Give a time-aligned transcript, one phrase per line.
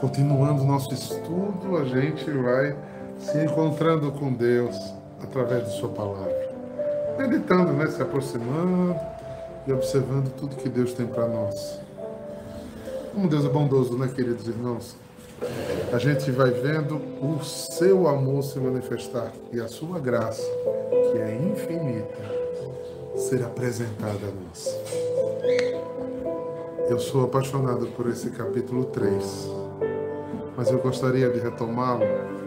[0.00, 2.76] continuando o nosso estudo, a gente vai
[3.18, 4.76] se encontrando com Deus
[5.22, 6.54] através de Sua palavra.
[7.18, 7.86] Meditando, né?
[7.86, 8.96] Se aproximando
[9.66, 11.80] e observando tudo que Deus tem para nós.
[13.14, 14.96] Como Deus é bondoso, né, queridos irmãos?
[15.92, 20.42] A gente vai vendo o seu amor se manifestar e a sua graça,
[21.12, 22.18] que é infinita,
[23.16, 24.76] ser apresentada a nós.
[26.88, 29.48] Eu sou apaixonado por esse capítulo 3,
[30.56, 32.04] mas eu gostaria de retomá-lo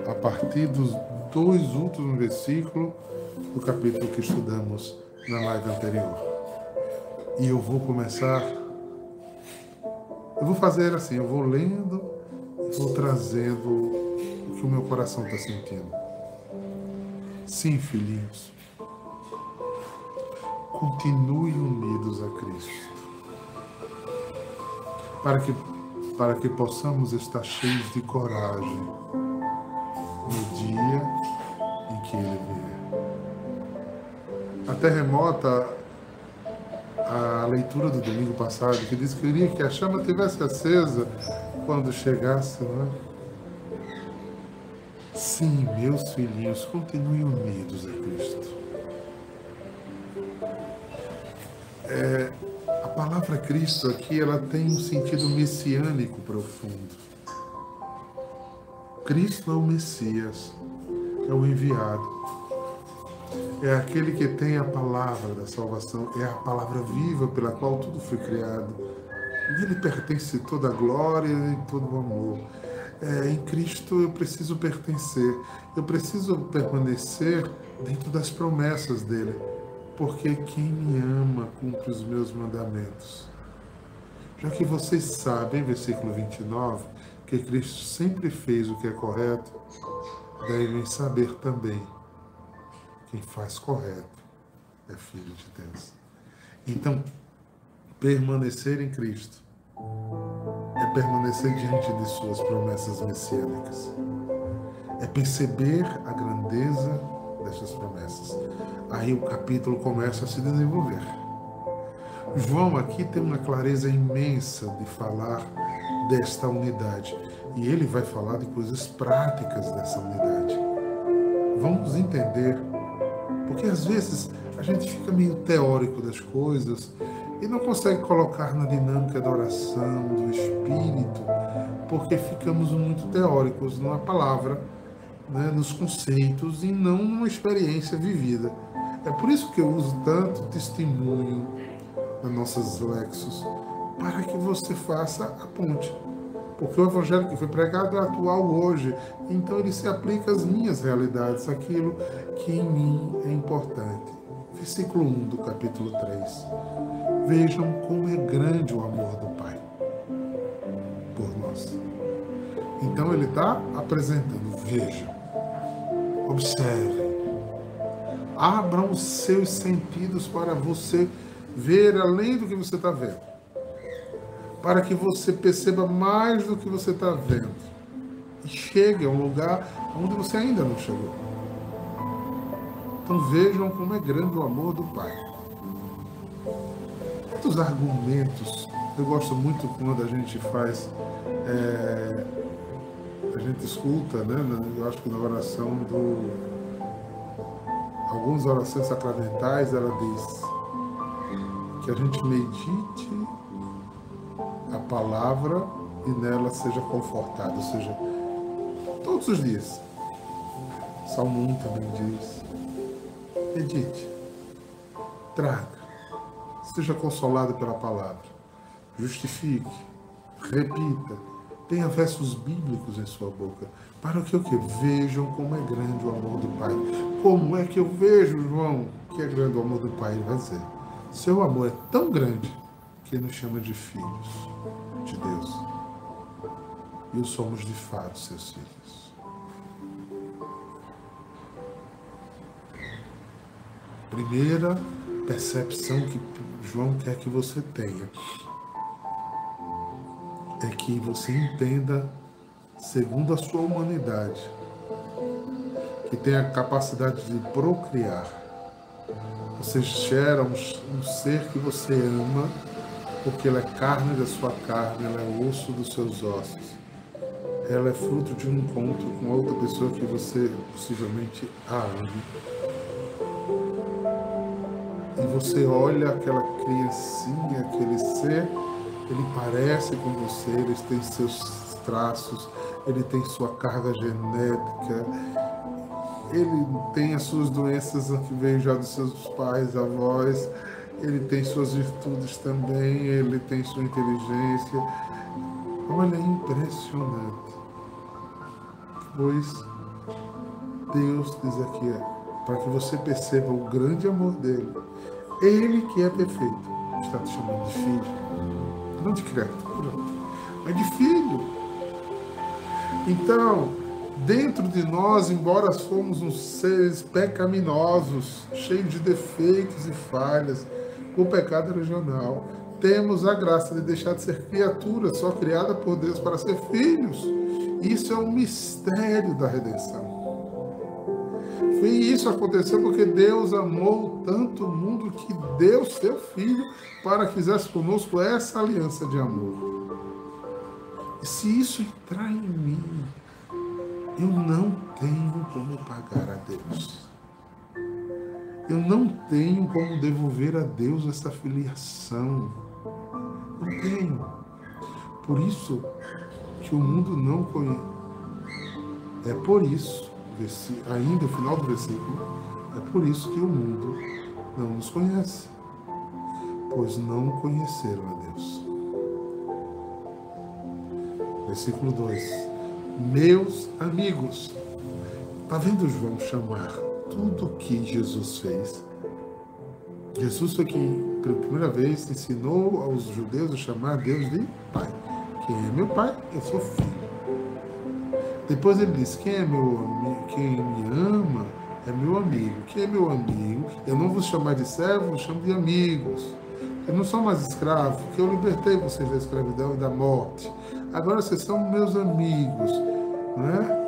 [0.09, 0.95] a partir dos
[1.31, 2.93] dois últimos versículos
[3.53, 6.17] do capítulo que estudamos na live anterior.
[7.39, 8.41] E eu vou começar.
[10.39, 12.01] Eu vou fazer assim, eu vou lendo
[12.71, 15.91] e vou trazendo o que o meu coração está sentindo.
[17.45, 18.51] Sim, filhinhos.
[20.71, 22.97] Continue unidos a Cristo
[25.27, 25.53] para que,
[26.17, 28.79] para que possamos estar cheios de coragem
[30.27, 31.01] no dia
[31.91, 32.77] em que Ele vier.
[34.67, 35.67] Até remota
[36.97, 41.07] a leitura do domingo passado, que diz que queria que a chama tivesse acesa
[41.65, 42.87] quando chegasse, não é?
[45.13, 48.57] Sim, meus filhinhos, continuem unidos a Cristo.
[51.85, 52.26] É,
[52.97, 56.95] palavra Cristo aqui ela tem um sentido messiânico profundo.
[59.05, 60.51] Cristo é o Messias,
[61.29, 62.17] é o enviado.
[63.61, 67.99] É aquele que tem a palavra da salvação, é a palavra viva pela qual tudo
[67.99, 68.73] foi criado.
[69.59, 72.39] Nele pertence toda a glória e todo o amor.
[72.99, 75.35] É, em Cristo eu preciso pertencer,
[75.75, 77.47] eu preciso permanecer
[77.85, 79.35] dentro das promessas dele
[79.97, 83.27] porque quem me ama cumpre os meus mandamentos.
[84.37, 86.85] Já que vocês sabem, versículo 29,
[87.25, 89.51] que Cristo sempre fez o que é correto,
[90.47, 91.81] devem saber também
[93.09, 94.17] quem faz correto
[94.87, 95.91] é filho de Deus.
[96.67, 97.03] Então,
[97.99, 99.41] permanecer em Cristo
[100.75, 103.91] é permanecer diante de suas promessas messiânicas.
[105.01, 107.16] É perceber a grandeza
[107.47, 108.37] dessas promessas.
[108.89, 111.01] Aí o capítulo começa a se desenvolver.
[112.35, 115.41] João aqui tem uma clareza imensa de falar
[116.09, 117.17] desta unidade.
[117.55, 120.59] E ele vai falar de coisas práticas dessa unidade.
[121.59, 122.57] Vamos entender,
[123.47, 126.91] porque às vezes a gente fica meio teórico das coisas
[127.41, 131.21] e não consegue colocar na dinâmica da oração, do espírito,
[131.89, 134.61] porque ficamos muito teóricos numa palavra
[135.29, 138.51] né, nos conceitos e não numa experiência vivida.
[139.05, 141.47] É por isso que eu uso tanto testemunho
[142.23, 143.45] nas nossas lexos,
[143.97, 145.93] para que você faça a ponte.
[146.57, 148.93] Porque o evangelho que foi pregado é atual hoje,
[149.29, 151.95] então ele se aplica às minhas realidades, aquilo
[152.37, 154.11] que em mim é importante.
[154.53, 156.47] Versículo 1 do capítulo 3.
[157.27, 159.59] Vejam como é grande o amor do Pai
[161.15, 161.77] por nós.
[162.81, 165.16] Então ele está apresentando, vejam,
[166.27, 167.01] Observe.
[168.35, 171.07] Abram os seus sentidos para você
[171.55, 173.17] ver além do que você está vendo.
[174.61, 177.49] Para que você perceba mais do que você está vendo.
[178.43, 181.15] E chegue a um lugar onde você ainda não chegou.
[183.03, 185.13] Então vejam como é grande o amor do Pai.
[187.31, 188.67] Quantos argumentos.
[188.97, 190.89] Eu gosto muito quando a gente faz.
[191.47, 192.25] É,
[193.37, 194.35] a gente escuta, né,
[194.77, 196.57] eu acho que na oração do.
[198.09, 200.41] Algumas orações sacramentais, ela diz
[201.83, 203.27] que a gente medite
[204.73, 205.67] a palavra
[206.05, 207.95] e nela seja confortado, ou seja,
[209.03, 209.79] todos os dias.
[211.13, 212.41] Salmo 1 também diz:
[213.55, 214.09] medite,
[215.35, 215.77] traga,
[216.73, 218.17] seja consolado pela palavra,
[218.97, 219.69] justifique,
[220.41, 221.36] repita
[221.67, 223.67] Tenha versos bíblicos em sua boca,
[224.01, 226.71] para que o que vejam como é grande o amor do Pai.
[227.21, 230.13] Como é que eu vejo, João, que é grande o amor do Pai?
[230.13, 230.61] Ele vai dizer:
[231.11, 232.53] seu amor é tão grande
[233.03, 234.27] que nos chama de filhos
[235.05, 235.53] de Deus.
[237.13, 239.13] E somos de fato seus filhos.
[244.09, 244.79] Primeira
[245.25, 246.19] percepção que
[246.63, 248.09] João quer que você tenha
[250.63, 252.09] é que você entenda,
[252.79, 254.41] segundo a sua humanidade,
[256.09, 258.25] que tem a capacidade de procriar.
[259.59, 262.49] Você gera um, um ser que você ama,
[263.23, 266.77] porque ela é carne da sua carne, ela é osso dos seus ossos.
[267.69, 272.23] ela é fruto de um encontro com outra pessoa que você possivelmente a ame.
[275.17, 278.47] E você olha aquela criancinha, aquele ser,
[279.09, 282.49] ele parece com você, ele tem seus traços,
[282.85, 285.05] ele tem sua carga genética,
[286.31, 290.49] ele tem as suas doenças que veio já dos seus pais, avós,
[291.01, 294.83] ele tem suas virtudes também, ele tem sua inteligência.
[295.89, 297.53] Olha, é impressionante.
[299.15, 299.65] Pois
[300.93, 301.93] Deus diz aqui,
[302.45, 304.73] para que você perceba o grande amor dele.
[305.41, 306.59] Ele que é perfeito,
[307.03, 308.16] está te chamando de filho.
[309.07, 309.89] Não de criatura,
[310.65, 311.39] mas de filho.
[313.07, 313.69] Então,
[314.25, 320.67] dentro de nós, embora somos uns seres pecaminosos, cheios de defeitos e falhas,
[321.15, 322.47] o pecado regional,
[322.81, 327.25] temos a graça de deixar de ser criatura, só criada por Deus para ser filhos.
[327.81, 330.05] Isso é um mistério da redenção.
[331.81, 337.33] E isso aconteceu porque Deus amou tanto o mundo que deu seu Filho para que
[337.35, 339.87] fizesse conosco essa aliança de amor.
[341.23, 342.83] E se isso entrar em mim,
[344.19, 347.07] eu não tenho como pagar a Deus.
[348.69, 352.51] Eu não tenho como devolver a Deus essa filiação.
[353.61, 354.25] Não tenho.
[355.25, 355.81] Por isso
[356.61, 357.79] que o mundo não conhece.
[359.25, 360.11] É por isso,
[360.89, 362.56] ainda o final do versículo,
[362.87, 363.95] por isso que o mundo
[364.57, 365.47] não nos conhece,
[366.73, 368.61] pois não conheceram a Deus.
[371.47, 372.57] Versículo 2
[372.99, 374.51] meus amigos.
[375.43, 376.71] Está vendo João chamar
[377.09, 378.83] tudo que Jesus fez?
[380.19, 384.89] Jesus foi quem, pela primeira vez, ensinou aos judeus a chamar Deus de Pai.
[385.45, 386.87] Quem é meu Pai, eu sou filho.
[388.49, 391.45] Depois ele disse: Quem é meu amigo, quem me ama
[391.87, 392.61] é meu amigo.
[392.67, 396.25] Quem é meu amigo, eu não vou chamar de servo, eu chamo de amigos.
[396.87, 400.51] Eu não sou mais escravo, porque eu libertei vocês da escravidão e da morte.
[400.93, 402.71] Agora vocês são meus amigos.
[403.37, 403.83] Né?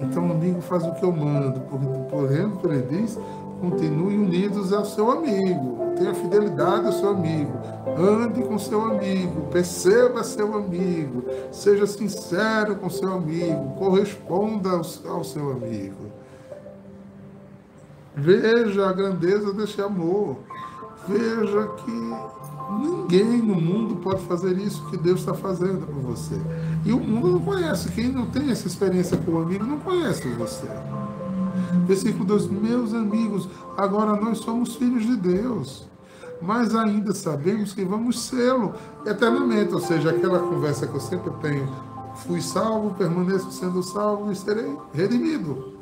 [0.00, 1.60] Então o amigo faz o que eu mando.
[2.08, 3.18] Por exemplo, ele diz,
[3.60, 5.78] continue unidos ao seu amigo.
[5.96, 7.52] Tenha fidelidade ao seu amigo.
[7.96, 9.42] Ande com seu amigo.
[9.50, 11.24] Perceba seu amigo.
[11.50, 13.74] Seja sincero com seu amigo.
[13.76, 14.70] Corresponda
[15.08, 16.17] ao seu amigo.
[18.16, 20.36] Veja a grandeza desse amor.
[21.06, 21.90] Veja que
[22.80, 26.34] ninguém no mundo pode fazer isso que Deus está fazendo por você.
[26.84, 27.90] E o mundo não conhece.
[27.90, 30.66] Quem não tem essa experiência com o amigo não conhece você.
[31.86, 35.88] Versículo 2: Meus amigos, agora nós somos filhos de Deus,
[36.42, 38.74] mas ainda sabemos que vamos sê-lo
[39.06, 39.72] eternamente.
[39.72, 41.68] Ou seja, aquela conversa que eu sempre tenho:
[42.16, 45.77] fui salvo, permaneço sendo salvo e serei redimido.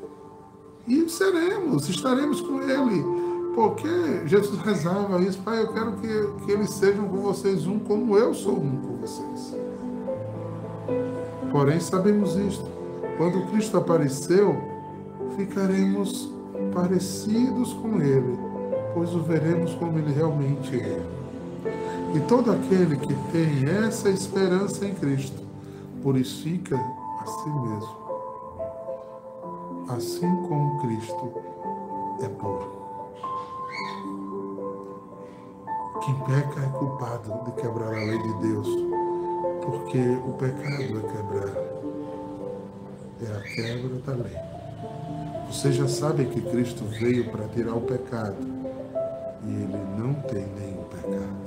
[0.86, 3.88] E seremos, estaremos com Ele porque
[4.26, 8.34] Jesus rezava isso, Pai, eu quero que, que eles sejam com vocês um como eu
[8.34, 9.56] sou um com vocês.
[11.50, 12.66] Porém, sabemos isto.
[13.16, 14.54] Quando Cristo apareceu,
[15.38, 16.30] ficaremos
[16.74, 18.38] parecidos com Ele,
[18.92, 21.02] pois o veremos como Ele realmente é.
[22.14, 25.42] E todo aquele que tem essa esperança em Cristo,
[26.02, 28.05] purifica a si mesmo,
[29.96, 31.32] assim como Cristo
[32.22, 32.76] é puro.
[36.04, 38.68] Quem peca é culpado de quebrar a lei de Deus,
[39.64, 41.56] porque o pecado é quebrar,
[43.22, 44.36] é a quebra da lei.
[45.50, 48.36] Você já sabe que Cristo veio para tirar o pecado
[49.44, 51.46] e ele não tem nenhum pecado.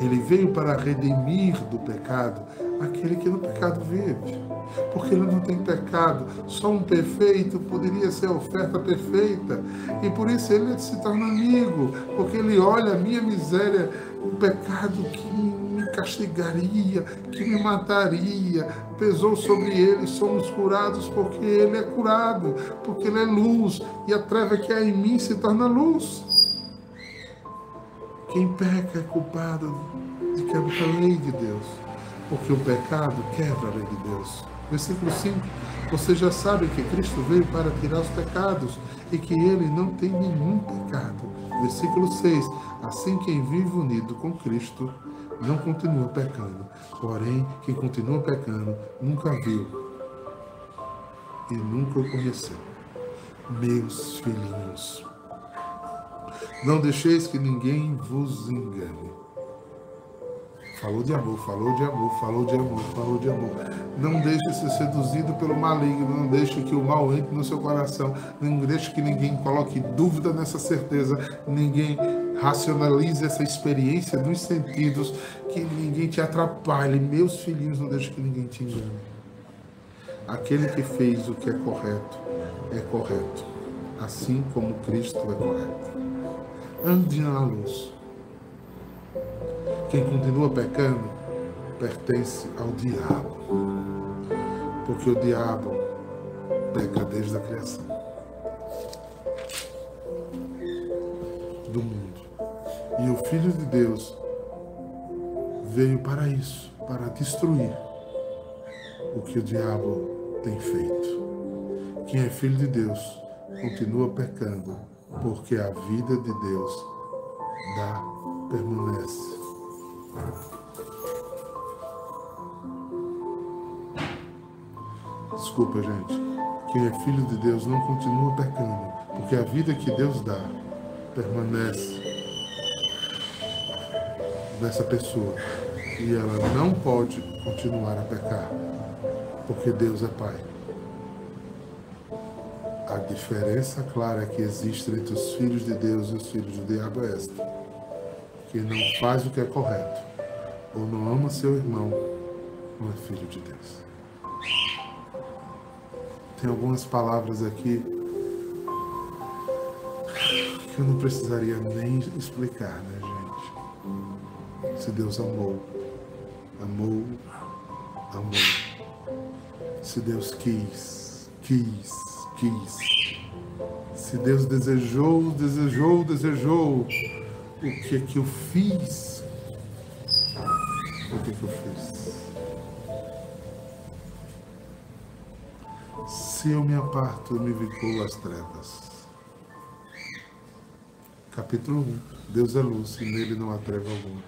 [0.00, 2.40] Ele veio para redimir do pecado
[2.80, 4.49] aquele que no pecado vive.
[4.92, 6.26] Porque ele não tem pecado.
[6.46, 9.62] Só um perfeito poderia ser a oferta perfeita.
[10.02, 11.92] E por isso ele se torna amigo.
[12.16, 13.90] Porque ele olha a minha miséria,
[14.22, 20.06] o pecado que me castigaria, que me mataria, pesou sobre ele.
[20.06, 22.54] Somos curados porque ele é curado.
[22.84, 23.80] Porque ele é luz.
[24.06, 26.24] E a treva que há em mim se torna luz.
[28.32, 29.74] Quem peca é culpado
[30.36, 31.66] de quebrar a lei de Deus
[32.30, 34.44] porque o pecado quebra a lei de Deus.
[34.70, 35.38] Versículo 5:
[35.90, 38.78] Você já sabe que Cristo veio para tirar os pecados
[39.10, 41.28] e que ele não tem nenhum pecado.
[41.60, 42.44] Versículo 6:
[42.82, 44.92] Assim quem vive unido com Cristo
[45.40, 46.66] não continua pecando.
[47.00, 49.66] Porém, quem continua pecando nunca viu
[51.50, 52.56] e nunca o conheceu.
[53.58, 55.04] Meus filhinhos,
[56.64, 59.10] não deixeis que ninguém vos engane
[60.80, 63.50] Falou de amor, falou de amor, falou de amor, falou de amor.
[63.98, 68.14] Não deixe ser seduzido pelo maligno, não deixe que o mal entre no seu coração,
[68.40, 71.98] não deixe que ninguém coloque dúvida nessa certeza, ninguém
[72.40, 75.12] racionalize essa experiência dos sentidos,
[75.52, 76.98] que ninguém te atrapalhe.
[76.98, 78.90] Meus filhinhos, não deixe que ninguém te engane.
[80.26, 82.18] Aquele que fez o que é correto,
[82.72, 83.44] é correto,
[84.00, 85.90] assim como Cristo é correto.
[86.82, 87.99] Ande na luz.
[89.90, 91.10] Quem continua pecando
[91.80, 93.36] pertence ao diabo,
[94.86, 95.72] porque o diabo
[96.72, 97.84] peca desde a criação
[101.72, 102.20] do mundo.
[103.00, 104.16] E o Filho de Deus
[105.74, 107.76] veio para isso, para destruir
[109.16, 112.04] o que o diabo tem feito.
[112.06, 113.00] Quem é filho de Deus
[113.60, 114.76] continua pecando,
[115.20, 116.86] porque a vida de Deus
[117.76, 118.04] dá,
[118.50, 119.39] permanece
[125.32, 126.20] Desculpa, gente.
[126.72, 130.40] Quem é filho de Deus não continua pecando, porque a vida que Deus dá
[131.14, 132.00] permanece
[134.60, 135.34] nessa pessoa
[135.98, 138.50] e ela não pode continuar a pecar,
[139.46, 140.36] porque Deus é Pai.
[142.88, 147.04] A diferença clara que existe entre os filhos de Deus e os filhos do diabo
[147.04, 147.49] é esta
[148.50, 150.00] que não faz o que é correto,
[150.74, 151.88] ou não ama seu irmão,
[152.80, 153.80] não é filho de Deus.
[156.40, 157.80] Tem algumas palavras aqui
[160.74, 164.82] que eu não precisaria nem explicar, né, gente?
[164.82, 165.64] Se Deus amou,
[166.60, 167.04] amou,
[168.12, 168.32] amou.
[169.82, 171.92] Se Deus quis, quis,
[172.36, 172.76] quis.
[173.94, 176.86] Se Deus desejou, desejou, desejou
[177.62, 179.22] o que é que eu fiz?
[181.12, 182.10] O que é que eu fiz?
[186.08, 188.90] Se eu me aparto, eu me vinculo às trevas.
[191.32, 191.98] Capítulo 1.
[192.30, 194.22] Deus é luz e nele não há treva alguma.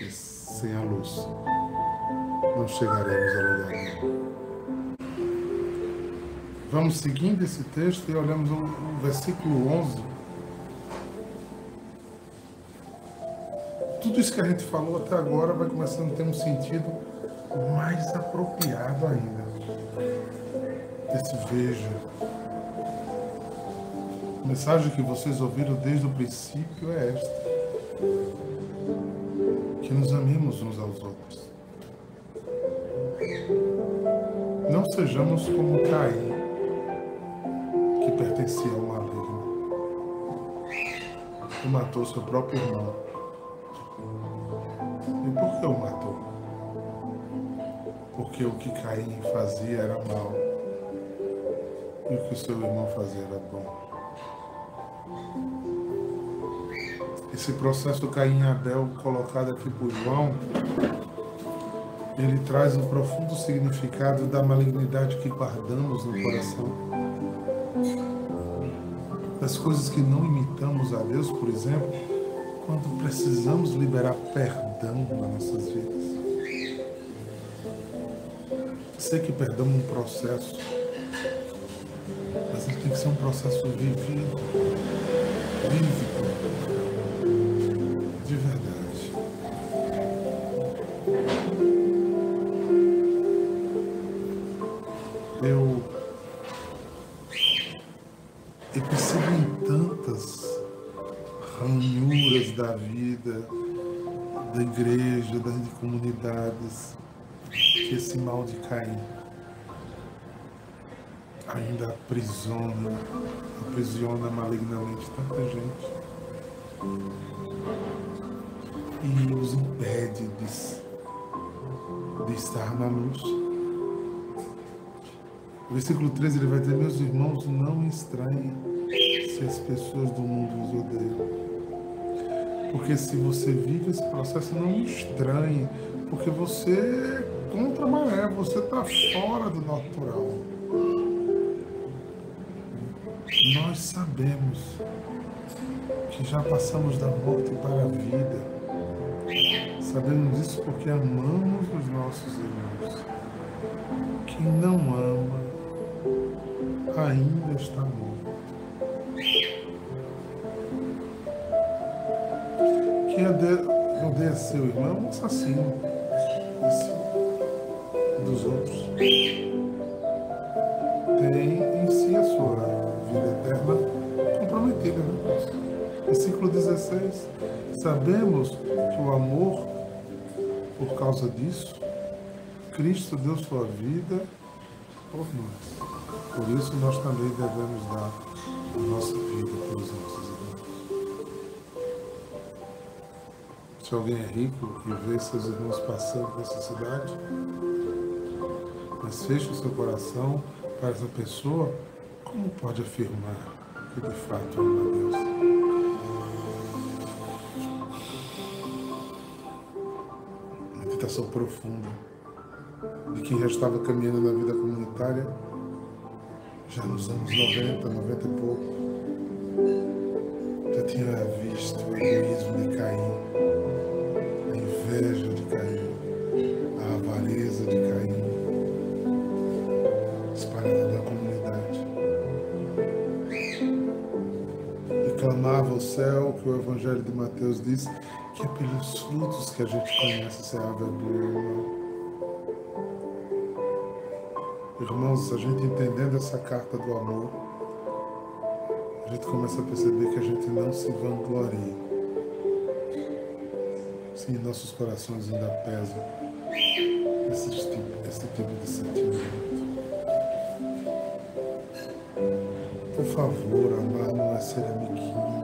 [0.00, 1.16] E sem a luz
[2.56, 4.34] não chegaremos a lugar nenhum.
[6.70, 8.66] Vamos seguindo esse texto e olhamos o
[9.02, 10.13] versículo 11
[14.04, 16.84] tudo isso que a gente falou até agora vai começando a ter um sentido
[17.74, 19.44] mais apropriado ainda.
[21.14, 21.88] Esse veja.
[24.42, 27.30] A mensagem que vocês ouviram desde o princípio é esta.
[29.80, 31.48] Que nos amemos uns aos outros.
[34.70, 36.30] Não sejamos como Caim,
[38.04, 39.78] que pertencia ao maligno,
[41.64, 43.04] e matou seu próprio irmão
[45.66, 46.16] o matou?
[48.16, 50.32] Porque o que Caim fazia era mal
[52.10, 53.84] e o que o seu irmão fazia era bom.
[57.32, 60.32] Esse processo Caim e Abel colocado aqui por João,
[62.16, 66.72] ele traz um profundo significado da malignidade que guardamos no coração.
[69.40, 71.90] Das coisas que não imitamos a Deus, por exemplo,
[72.66, 76.04] quando precisamos liberar perdão nas nossas vidas.
[78.98, 80.58] Sei que perdão é um processo,
[82.52, 84.40] mas ele tem que ser um processo vivido,
[85.70, 86.83] vívido,
[107.50, 108.98] que esse mal de Caim
[111.48, 112.98] ainda aprisiona,
[113.68, 116.04] aprisiona malignamente tanta gente
[119.04, 120.46] e os impede de,
[122.26, 123.22] de estar na luz.
[125.70, 128.52] O versículo 13 ele vai dizer, meus irmãos, não estranhem
[129.28, 131.44] se as pessoas do mundo os odeiam.
[132.72, 135.68] Porque se você vive esse processo, não estranhe,
[136.14, 140.28] porque você é contra a maré, você está fora do natural.
[143.54, 144.60] Nós sabemos
[146.10, 148.54] que já passamos da morte para a vida.
[149.82, 153.04] Sabemos isso porque amamos os nossos irmãos.
[154.26, 155.40] Quem não ama
[156.96, 158.34] ainda está morto.
[163.14, 163.26] Quem
[164.06, 165.93] odeia seu irmão é um assassino.
[168.24, 168.86] Dos outros.
[168.96, 169.52] Tem
[171.82, 172.56] em si a sua
[173.06, 173.74] vida eterna
[174.40, 174.98] comprometida.
[174.98, 175.14] Né?
[176.06, 177.28] Versículo 16.
[177.76, 179.66] Sabemos que o amor,
[180.78, 181.74] por causa disso,
[182.72, 184.22] Cristo deu sua vida
[185.12, 185.74] por nós.
[186.34, 188.10] Por isso nós também devemos dar
[188.74, 190.23] a nossa vida pelos nossos
[193.84, 197.12] Se alguém é rico e vê seus irmãos passando necessidade,
[199.02, 200.42] mas fecha o seu coração
[200.80, 201.70] para essa pessoa,
[202.24, 203.36] como pode afirmar
[203.92, 205.14] que de fato ama a Deus?
[210.78, 211.90] Meditação profunda
[213.12, 215.26] de quem já estava caminhando na vida comunitária,
[216.70, 218.62] já nos anos 90, 90 e pouco,
[220.74, 223.13] já tinha visto o egoísmo de Caim,
[235.94, 237.86] céu que o Evangelho de Mateus diz
[238.34, 241.84] que é pelos frutos que a gente conhece se a é não.
[244.80, 247.30] Irmãos, a gente entendendo essa carta do amor,
[249.06, 251.84] a gente começa a perceber que a gente não se vangloria.
[254.16, 256.04] Sim, nossos corações ainda pesam
[257.30, 259.44] esse tipo, esse tipo de sentimento.
[262.96, 265.43] Por favor, amar não é ser amiguinho,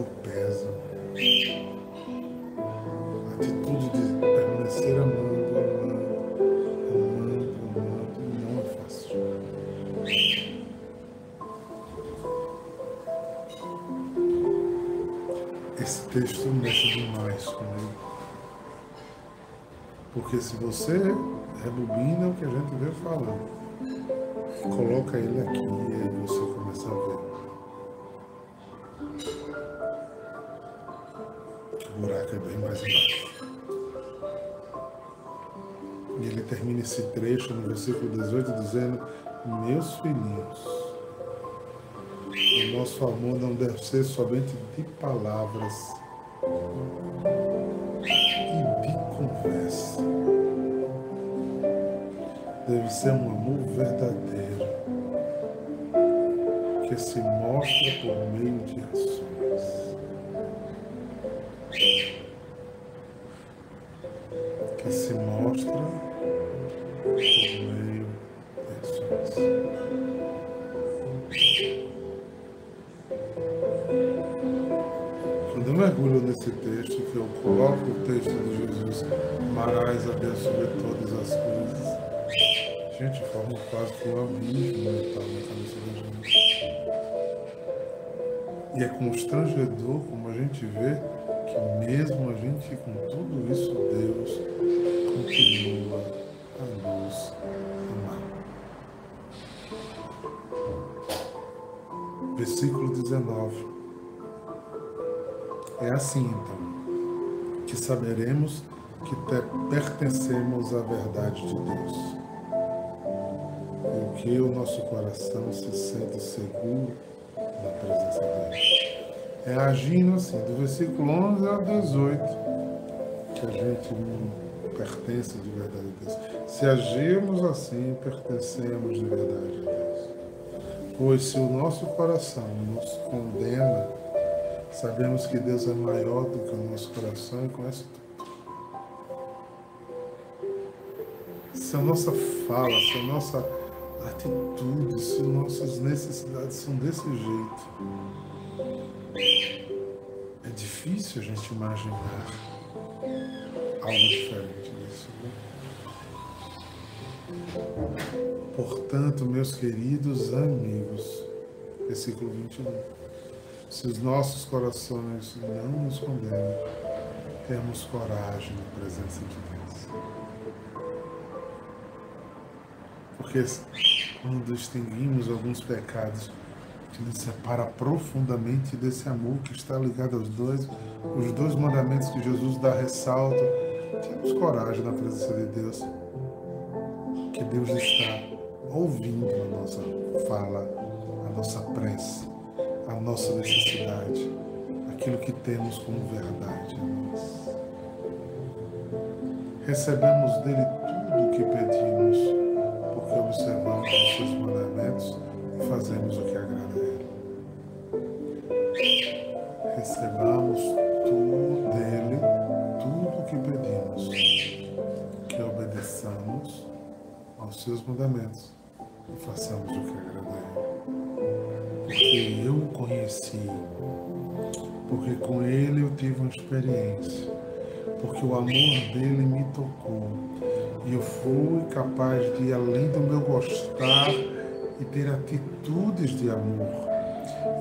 [20.31, 20.93] Porque se você
[21.61, 23.49] rebobina o que a gente veio falando,
[24.61, 27.19] coloca ele aqui e aí você começa a ver.
[31.83, 33.43] o buraco é bem mais embaixo.
[36.21, 39.05] E ele termina esse trecho no versículo 18 dizendo:
[39.65, 40.65] Meus filhinhos,
[42.29, 45.93] o nosso amor não deve ser somente de palavras
[52.71, 54.65] Deve ser um amor verdadeiro
[56.87, 59.91] que se mostra por meio de ações.
[64.77, 68.07] que se mostra por meio
[68.83, 69.01] de
[75.51, 79.05] Quando eu mergulho nesse texto, que eu coloco o texto de Jesus,
[79.41, 82.10] amarás a Deus sobre todas as coisas,
[83.01, 86.31] gente, forma quase que um abismo mental na cabeça da gente.
[88.75, 91.01] E é constrangedor como a gente vê
[91.47, 94.39] que mesmo a gente com tudo isso, Deus
[95.15, 95.99] continua
[96.59, 97.33] a nos
[97.97, 98.21] amar.
[102.37, 103.67] Versículo 19.
[105.81, 108.63] É assim então que saberemos
[109.05, 109.15] que
[109.71, 112.20] pertencemos à verdade de Deus.
[114.23, 116.93] E o nosso coração se sente seguro
[117.35, 118.91] na presença dele
[119.45, 122.19] é agindo assim, do versículo 11 ao 18,
[123.33, 126.17] que a gente não pertence de verdade a Deus.
[126.47, 130.09] Se agirmos assim, pertencemos de verdade a Deus.
[130.97, 133.87] Pois se o nosso coração nos condena,
[134.71, 138.01] sabemos que Deus é maior do que o nosso coração e conhece tudo.
[141.55, 142.11] Se a nossa
[142.47, 143.60] fala, se a nossa
[144.07, 147.61] atitude, se nossas necessidades são desse jeito,
[150.43, 152.25] é difícil a gente imaginar
[153.81, 155.09] algo diferente disso.
[155.23, 155.31] Né?
[158.55, 161.23] Portanto, meus queridos amigos,
[161.87, 162.65] versículo 21.
[163.69, 166.57] Se os nossos corações não nos condenam,
[167.47, 169.87] temos coragem na presença de Deus.
[173.17, 173.39] Porque
[174.21, 176.31] quando extinguimos alguns pecados,
[176.93, 180.67] que nos separa profundamente desse amor que está ligado aos dois,
[181.17, 183.41] os dois mandamentos que Jesus dá ressalto,
[184.01, 185.79] Temos coragem na presença de Deus,
[187.33, 188.23] que Deus está
[188.71, 189.81] ouvindo a nossa
[190.27, 190.67] fala,
[191.27, 192.27] a nossa prece,
[192.87, 194.31] a nossa necessidade,
[194.91, 197.55] aquilo que temos como verdade nós.
[199.67, 202.40] Recebemos dele tudo o que pedimos,
[203.31, 205.17] observamos os seus mandamentos
[205.55, 207.07] e fazemos o que agrada a ele.
[209.77, 210.59] Recebamos
[211.05, 212.19] tudo dele,
[212.81, 214.09] tudo o que pedimos,
[215.29, 216.67] que obedeçamos
[217.39, 218.51] aos seus mandamentos
[219.15, 221.85] e façamos o que agrada a ele.
[221.85, 223.49] Porque eu o conheci,
[224.89, 227.31] porque com ele eu tive uma experiência
[228.01, 230.09] porque o amor dele me tocou.
[230.85, 234.09] E eu fui capaz de, além do meu gostar,
[234.79, 236.67] e ter atitudes de amor.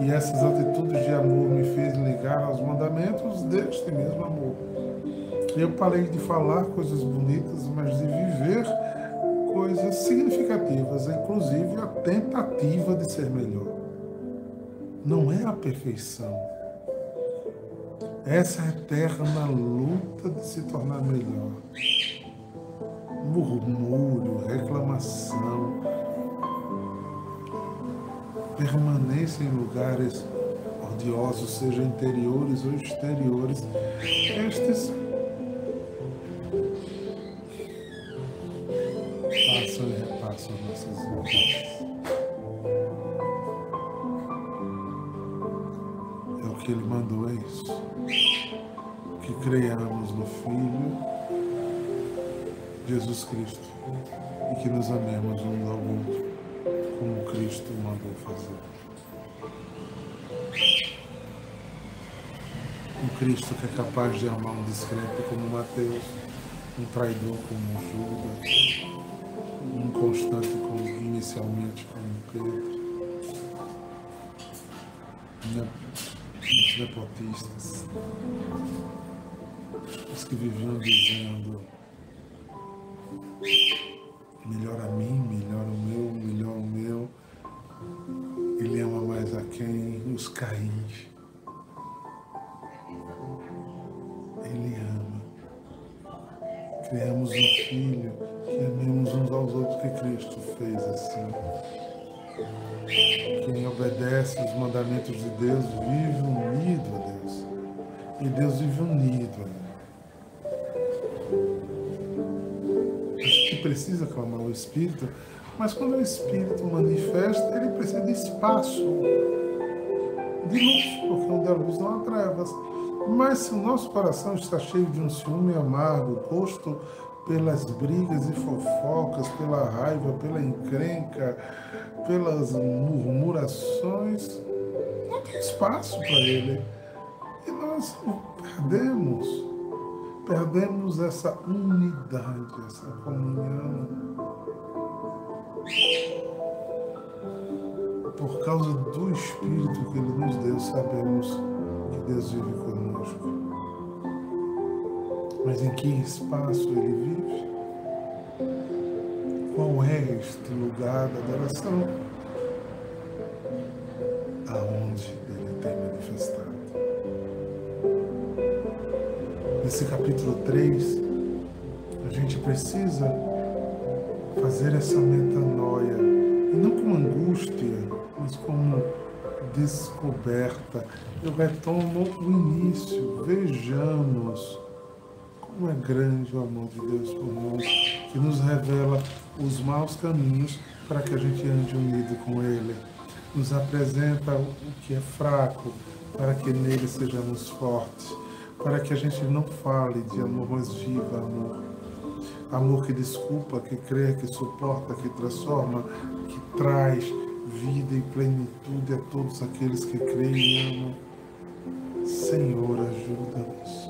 [0.00, 4.54] E essas atitudes de amor me fez ligar aos mandamentos deste mesmo amor.
[5.56, 8.64] Eu parei de falar coisas bonitas, mas de viver
[9.52, 13.66] coisas significativas, inclusive a tentativa de ser melhor.
[15.04, 16.50] Não é a perfeição
[18.26, 21.50] essa eterna luta de se tornar melhor.
[23.30, 25.80] Murmúrio, reclamação,
[28.58, 30.24] permanência em lugares
[30.92, 33.62] odiosos, sejam interiores ou exteriores,
[34.02, 34.92] estes
[39.30, 41.70] passam e repassam nossas vidas.
[46.42, 47.80] É o que ele mandou, é isso.
[49.22, 51.09] Que creiamos no Filho
[52.90, 53.60] Jesus Cristo
[54.50, 56.28] e que nos amemos um ao outro
[56.98, 58.56] como Cristo mandou fazer.
[63.00, 66.02] Um Cristo que é capaz de amar um discreto como Mateus,
[66.80, 68.82] um traidor como Judas,
[69.72, 72.80] um constante como inicialmente como Pedro,
[76.42, 77.84] os nepotistas,
[80.12, 81.79] os que viviam dizendo
[84.50, 87.08] melhor a mim, melhor o meu, melhor o meu.
[88.58, 90.02] Ele ama mais a quem?
[90.14, 91.06] Os caíns.
[94.44, 95.20] Ele ama.
[96.88, 97.34] Criamos um
[97.68, 98.12] filho
[98.44, 101.32] que amemos uns aos outros que Cristo fez assim.
[103.44, 107.46] Quem obedece os mandamentos de Deus vive unido a Deus.
[108.20, 109.69] E Deus vive unido a Deus.
[113.70, 115.08] Precisa clamar o Espírito,
[115.56, 118.84] mas quando o Espírito manifesta, ele precisa de espaço,
[120.48, 122.50] de luz, porque onde a luz não há trevas.
[123.08, 126.80] Mas se o nosso coração está cheio de um ciúme amargo, posto
[127.28, 131.38] pelas brigas e fofocas, pela raiva, pela encrenca,
[132.08, 134.40] pelas murmurações,
[135.08, 136.60] não tem espaço para ele.
[137.46, 137.96] E nós
[138.42, 139.28] perdemos
[140.30, 143.88] perdemos essa unidade, essa comunhão.
[148.16, 151.36] Por causa do Espírito que Ele nos deu, sabemos
[151.90, 153.28] que Deus vive conosco.
[155.44, 157.50] Mas em que espaço Ele vive?
[159.56, 162.09] Qual é este lugar da adoração?
[169.80, 170.98] Nesse capítulo 3,
[172.06, 173.10] a gente precisa
[174.40, 175.96] fazer essa metanoia,
[176.52, 177.88] e não como angústia,
[178.18, 178.82] mas como
[179.56, 180.84] descoberta.
[181.22, 184.58] Eu retomo o início, vejamos
[185.40, 187.64] como é grande o amor de Deus por nós,
[188.12, 189.02] que nos revela
[189.38, 192.74] os maus caminhos para que a gente ande unido com Ele.
[193.34, 194.46] Nos apresenta o
[194.82, 195.72] que é fraco,
[196.18, 198.14] para que nele sejamos fortes
[198.62, 201.62] para que a gente não fale de amor, mas viva amor.
[202.52, 205.84] Amor que desculpa, que crê, que suporta, que transforma,
[206.28, 207.04] que traz
[207.46, 210.94] vida e plenitude a todos aqueles que creem e amam.
[212.04, 213.88] Senhor, ajuda-nos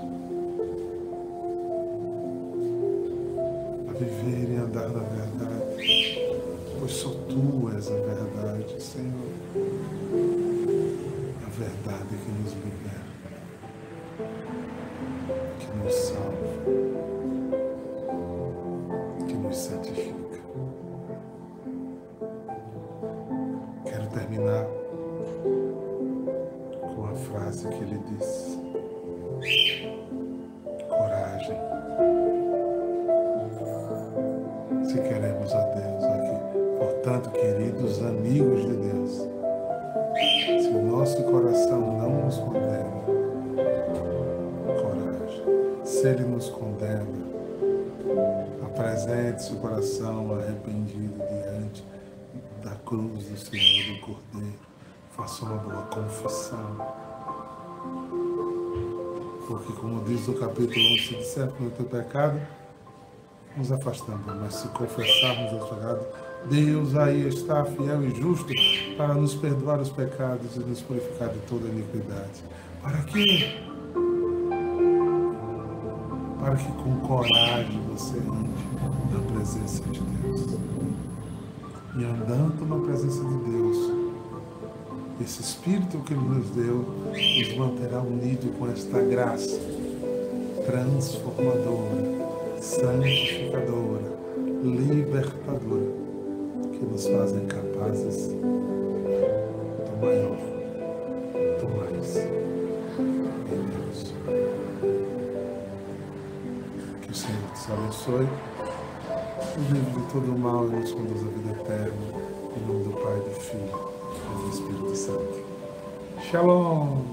[3.88, 6.18] a viver e andar na verdade,
[6.78, 9.30] pois só Tu és a verdade, Senhor.
[11.46, 12.99] A verdade que nos libera que
[15.82, 16.50] nos salva,
[19.26, 20.40] que nos santifica.
[23.84, 24.79] Quero terminar
[49.40, 51.84] apresente seu coração arrependido diante
[52.62, 54.58] da cruz do Senhor do Cordeiro.
[55.16, 56.76] Faça uma boa confissão.
[59.46, 62.40] Porque, como diz o capítulo 11, se disser no teu pecado,
[63.56, 66.06] nos afastamos, mas se confessarmos o pecado,
[66.48, 68.52] Deus aí está fiel e justo
[68.96, 72.44] para nos perdoar os pecados e nos purificar de toda iniquidade.
[72.82, 73.70] Para quê?
[76.40, 78.80] Para que com coragem você entre
[79.12, 80.58] na presença de Deus.
[81.96, 83.92] E andando na presença de Deus,
[85.20, 89.60] esse Espírito que Ele nos deu nos manterá unidos com esta graça
[90.64, 94.12] transformadora, santificadora,
[94.62, 95.92] libertadora
[96.72, 100.49] que nos fazem capazes do maior,
[108.00, 108.28] abençoe,
[109.70, 111.92] livre de todo mal nos conduz à vida eterna.
[112.56, 113.92] Em nome do Pai, do Filho
[114.26, 115.44] e do Espírito Santo.
[116.22, 117.09] Shalom!